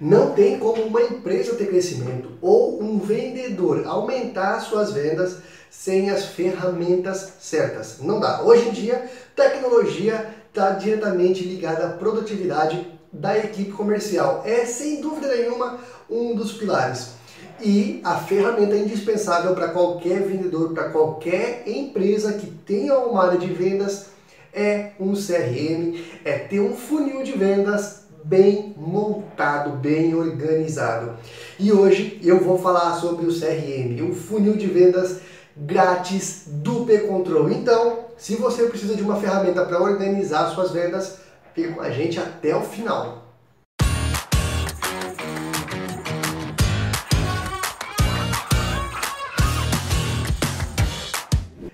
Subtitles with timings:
[0.00, 5.36] Não tem como uma empresa ter crescimento ou um vendedor aumentar suas vendas
[5.70, 7.98] sem as ferramentas certas.
[8.00, 8.42] Não dá.
[8.42, 14.42] Hoje em dia, tecnologia está diretamente ligada à produtividade da equipe comercial.
[14.46, 15.78] É sem dúvida nenhuma
[16.08, 17.10] um dos pilares.
[17.60, 23.52] E a ferramenta indispensável para qualquer vendedor, para qualquer empresa que tenha uma área de
[23.52, 24.06] vendas
[24.52, 29.29] é um CRM, é ter um funil de vendas bem montado,
[29.80, 31.16] bem organizado.
[31.58, 35.20] E hoje eu vou falar sobre o CRM, o funil de vendas
[35.56, 37.50] grátis do P-Control.
[37.50, 41.16] Então, se você precisa de uma ferramenta para organizar suas vendas,
[41.54, 43.28] fique com a gente até o final.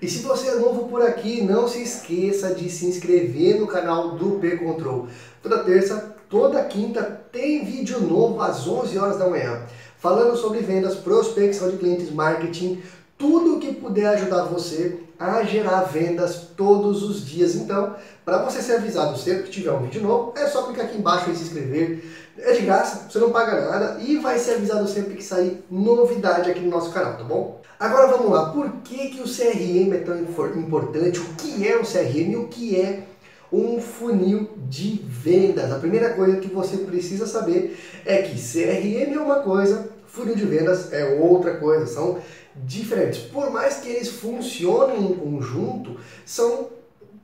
[0.01, 4.11] E se você é novo por aqui, não se esqueça de se inscrever no canal
[4.11, 5.09] do P-Control.
[5.43, 9.61] Toda terça, toda quinta tem vídeo novo às 11 horas da manhã,
[9.97, 12.81] falando sobre vendas, prospecção de clientes, marketing,
[13.17, 17.55] tudo que puder ajudar você a gerar vendas todos os dias.
[17.55, 20.97] Então, para você ser avisado sempre que tiver um vídeo novo, é só clicar aqui
[20.97, 22.03] embaixo e se inscrever.
[22.37, 26.51] É de graça, você não paga nada e vai ser avisado sempre que sair novidade
[26.51, 27.61] aqui no nosso canal, tá bom?
[27.79, 31.19] Agora vamos lá, por que, que o CRM é tão importante?
[31.19, 33.03] O que é o CRM e o que é
[33.51, 35.71] um funil de vendas?
[35.71, 40.45] A primeira coisa que você precisa saber é que CRM é uma coisa, funil de
[40.45, 42.19] vendas é outra coisa, são
[42.55, 43.19] diferentes.
[43.19, 46.69] Por mais que eles funcionem em conjunto, são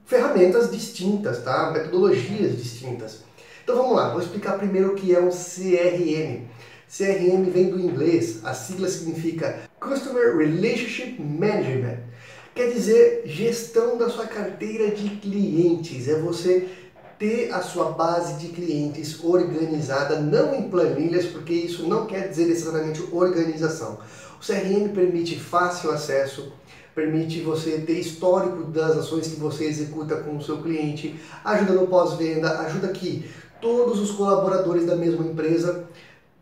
[0.05, 1.71] ferramentas distintas, tá?
[1.71, 3.21] metodologias distintas.
[3.63, 6.45] Então vamos lá, vou explicar primeiro o que é um CRM.
[6.95, 11.97] CRM vem do inglês, a sigla significa Customer Relationship Management.
[12.55, 16.07] Quer dizer, gestão da sua carteira de clientes.
[16.07, 16.69] É você
[17.17, 22.45] ter a sua base de clientes organizada, não em planilhas, porque isso não quer dizer
[22.45, 23.97] necessariamente organização.
[24.39, 26.51] O CRM permite fácil acesso,
[26.93, 31.87] permite você ter histórico das ações que você executa com o seu cliente, ajuda no
[31.87, 33.27] pós-venda, ajuda que
[33.59, 35.85] todos os colaboradores da mesma empresa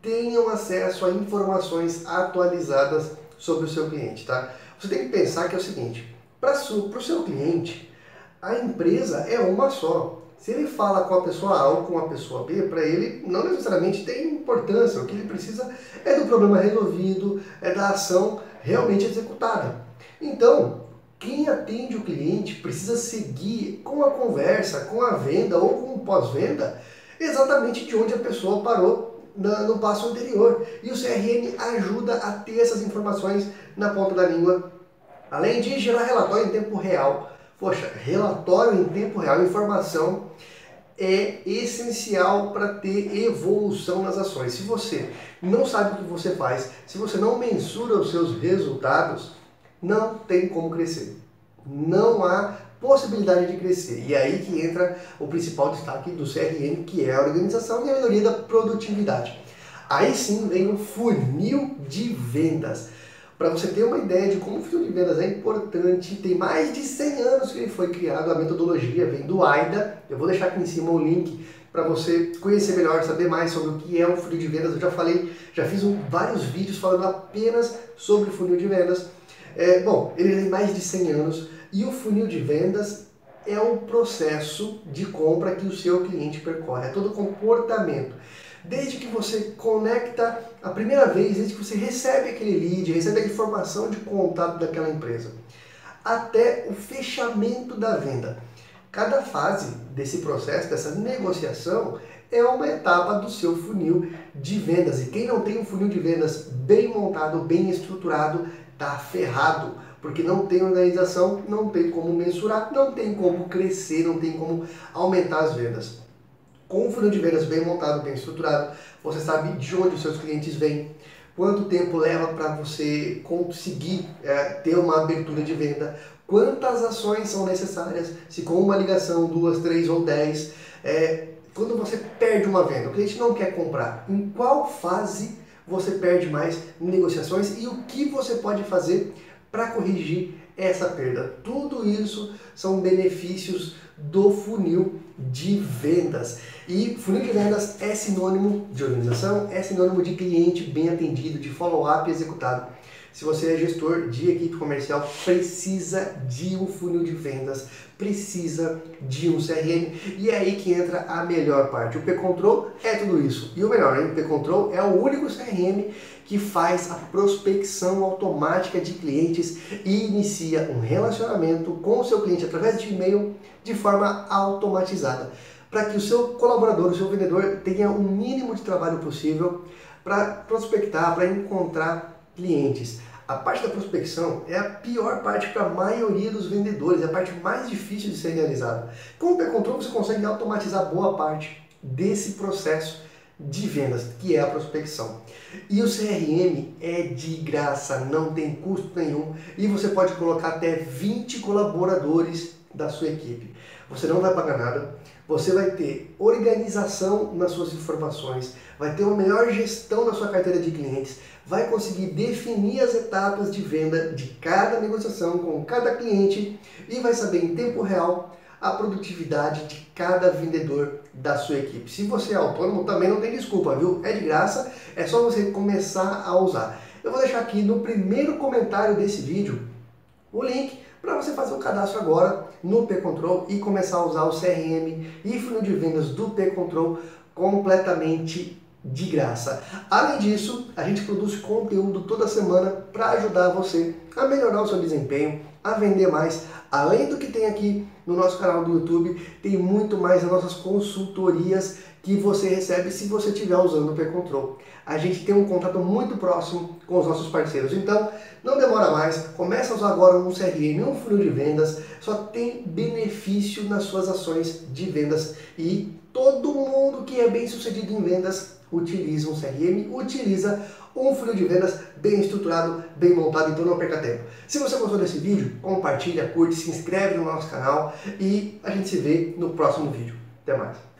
[0.02, 4.52] tenham acesso a informações atualizadas sobre o seu cliente, tá?
[4.82, 7.88] Você tem que pensar que é o seguinte, para o seu cliente,
[8.42, 10.20] a empresa é uma só.
[10.36, 13.44] Se ele fala com a pessoa A ou com a pessoa B, para ele não
[13.44, 15.00] necessariamente tem importância.
[15.00, 15.72] O que ele precisa
[16.04, 19.76] é do problema resolvido, é da ação realmente executada.
[20.20, 20.80] Então,
[21.16, 26.00] quem atende o cliente precisa seguir com a conversa, com a venda ou com o
[26.00, 26.82] pós-venda,
[27.20, 30.66] exatamente de onde a pessoa parou no passo anterior.
[30.82, 34.72] E o CRM ajuda a ter essas informações na ponta da língua,
[35.30, 37.32] além de gerar relatório em tempo real
[37.62, 40.32] Poxa, relatório em tempo real, informação
[40.98, 44.54] é essencial para ter evolução nas ações.
[44.54, 45.08] Se você
[45.40, 49.30] não sabe o que você faz, se você não mensura os seus resultados,
[49.80, 51.16] não tem como crescer.
[51.64, 54.04] Não há possibilidade de crescer.
[54.06, 57.90] E é aí que entra o principal destaque do CRM, que é a organização e
[57.90, 59.40] a melhoria da produtividade.
[59.88, 62.88] Aí sim vem o funil de vendas.
[63.38, 66.74] Para você ter uma ideia de como o funil de vendas é importante, tem mais
[66.74, 69.98] de 100 anos que ele foi criado, a metodologia vem do AIDA.
[70.10, 73.70] Eu vou deixar aqui em cima o link para você conhecer melhor, saber mais sobre
[73.70, 74.72] o que é um funil de vendas.
[74.72, 79.06] Eu já falei, já fiz um, vários vídeos falando apenas sobre o funil de vendas.
[79.56, 83.06] É, bom, ele tem mais de 100 anos e o funil de vendas
[83.46, 88.14] é o processo de compra que o seu cliente percorre, é todo o comportamento
[88.64, 93.26] desde que você conecta a primeira vez, desde que você recebe aquele lead, recebe a
[93.26, 95.32] informação de contato daquela empresa,
[96.04, 98.38] até o fechamento da venda.
[98.90, 101.98] Cada fase desse processo, dessa negociação,
[102.30, 105.02] é uma etapa do seu funil de vendas.
[105.02, 110.22] E quem não tem um funil de vendas bem montado, bem estruturado, está ferrado, porque
[110.22, 115.38] não tem organização, não tem como mensurar, não tem como crescer, não tem como aumentar
[115.38, 115.98] as vendas.
[116.68, 120.18] Com um funil de vendas bem montado, bem estruturado, você sabe de onde os seus
[120.18, 120.90] clientes vêm,
[121.36, 125.96] quanto tempo leva para você conseguir é, ter uma abertura de venda,
[126.26, 130.52] quantas ações são necessárias, se com uma ligação, duas, três ou dez,
[130.82, 135.92] é, quando você perde uma venda, o cliente não quer comprar, em qual fase você
[135.92, 139.14] perde mais negociações e o que você pode fazer
[139.52, 141.34] para corrigir essa perda.
[141.44, 146.38] Tudo isso são benefícios do funil de vendas.
[146.66, 151.50] E funil de vendas é sinônimo de organização, é sinônimo de cliente bem atendido, de
[151.50, 152.72] follow-up executado.
[153.12, 157.66] Se você é gestor de equipe comercial, precisa de um funil de vendas,
[157.98, 161.98] precisa de um CRM e é aí que entra a melhor parte.
[161.98, 163.52] O P-Control é tudo isso.
[163.54, 164.12] E o melhor, hein?
[164.12, 165.92] o P-Control é o único CRM
[166.24, 172.46] que faz a prospecção automática de clientes e inicia um relacionamento com o seu cliente
[172.46, 175.30] através de e-mail de forma automatizada,
[175.70, 179.66] para que o seu colaborador, o seu vendedor tenha o mínimo de trabalho possível
[180.02, 183.00] para prospectar, para encontrar clientes.
[183.26, 187.08] A parte da prospecção é a pior parte para a maioria dos vendedores, é a
[187.08, 188.92] parte mais difícil de ser realizada.
[189.18, 193.02] Com o P-Control você consegue automatizar boa parte desse processo
[193.38, 195.20] de vendas, que é a prospecção.
[195.68, 200.76] E o CRM é de graça, não tem custo nenhum e você pode colocar até
[200.76, 203.54] 20 colaboradores da sua equipe.
[203.90, 204.94] Você não vai pagar nada,
[205.26, 210.58] você vai ter organização nas suas informações, vai ter uma melhor gestão da sua carteira
[210.58, 216.58] de clientes, vai conseguir definir as etapas de venda de cada negociação com cada cliente
[216.88, 221.90] e vai saber em tempo real a produtividade de cada vendedor da sua equipe.
[221.90, 224.00] Se você é autônomo, também não tem desculpa, viu?
[224.04, 226.80] É de graça, é só você começar a usar.
[227.02, 229.60] Eu vou deixar aqui no primeiro comentário desse vídeo
[230.32, 234.30] o link para você fazer o cadastro agora no P-Control e começar a usar o
[234.30, 236.98] CRM e funil de vendas do P-Control
[237.34, 239.62] completamente de graça.
[239.90, 244.80] Além disso, a gente produz conteúdo toda semana para ajudar você a melhorar o seu
[244.80, 246.46] desempenho, a vender mais.
[246.70, 250.54] Além do que tem aqui no nosso canal do YouTube, tem muito mais nas nossas
[250.54, 254.58] consultorias que você recebe se você estiver usando o P-Control.
[254.84, 257.72] A gente tem um contato muito próximo com os nossos parceiros.
[257.72, 258.10] Então,
[258.42, 262.62] não demora mais, começa a usar agora um CRM, um funil de vendas, só tem
[262.66, 268.56] benefício nas suas ações de vendas e todo mundo que é bem sucedido em vendas
[268.72, 270.60] utiliza um CRM, utiliza
[270.96, 274.24] um funil de vendas bem estruturado, bem montado, então não perca tempo.
[274.48, 278.88] Se você gostou desse vídeo, compartilha, curte, se inscreve no nosso canal e a gente
[278.88, 280.16] se vê no próximo vídeo.
[280.42, 280.91] Até mais!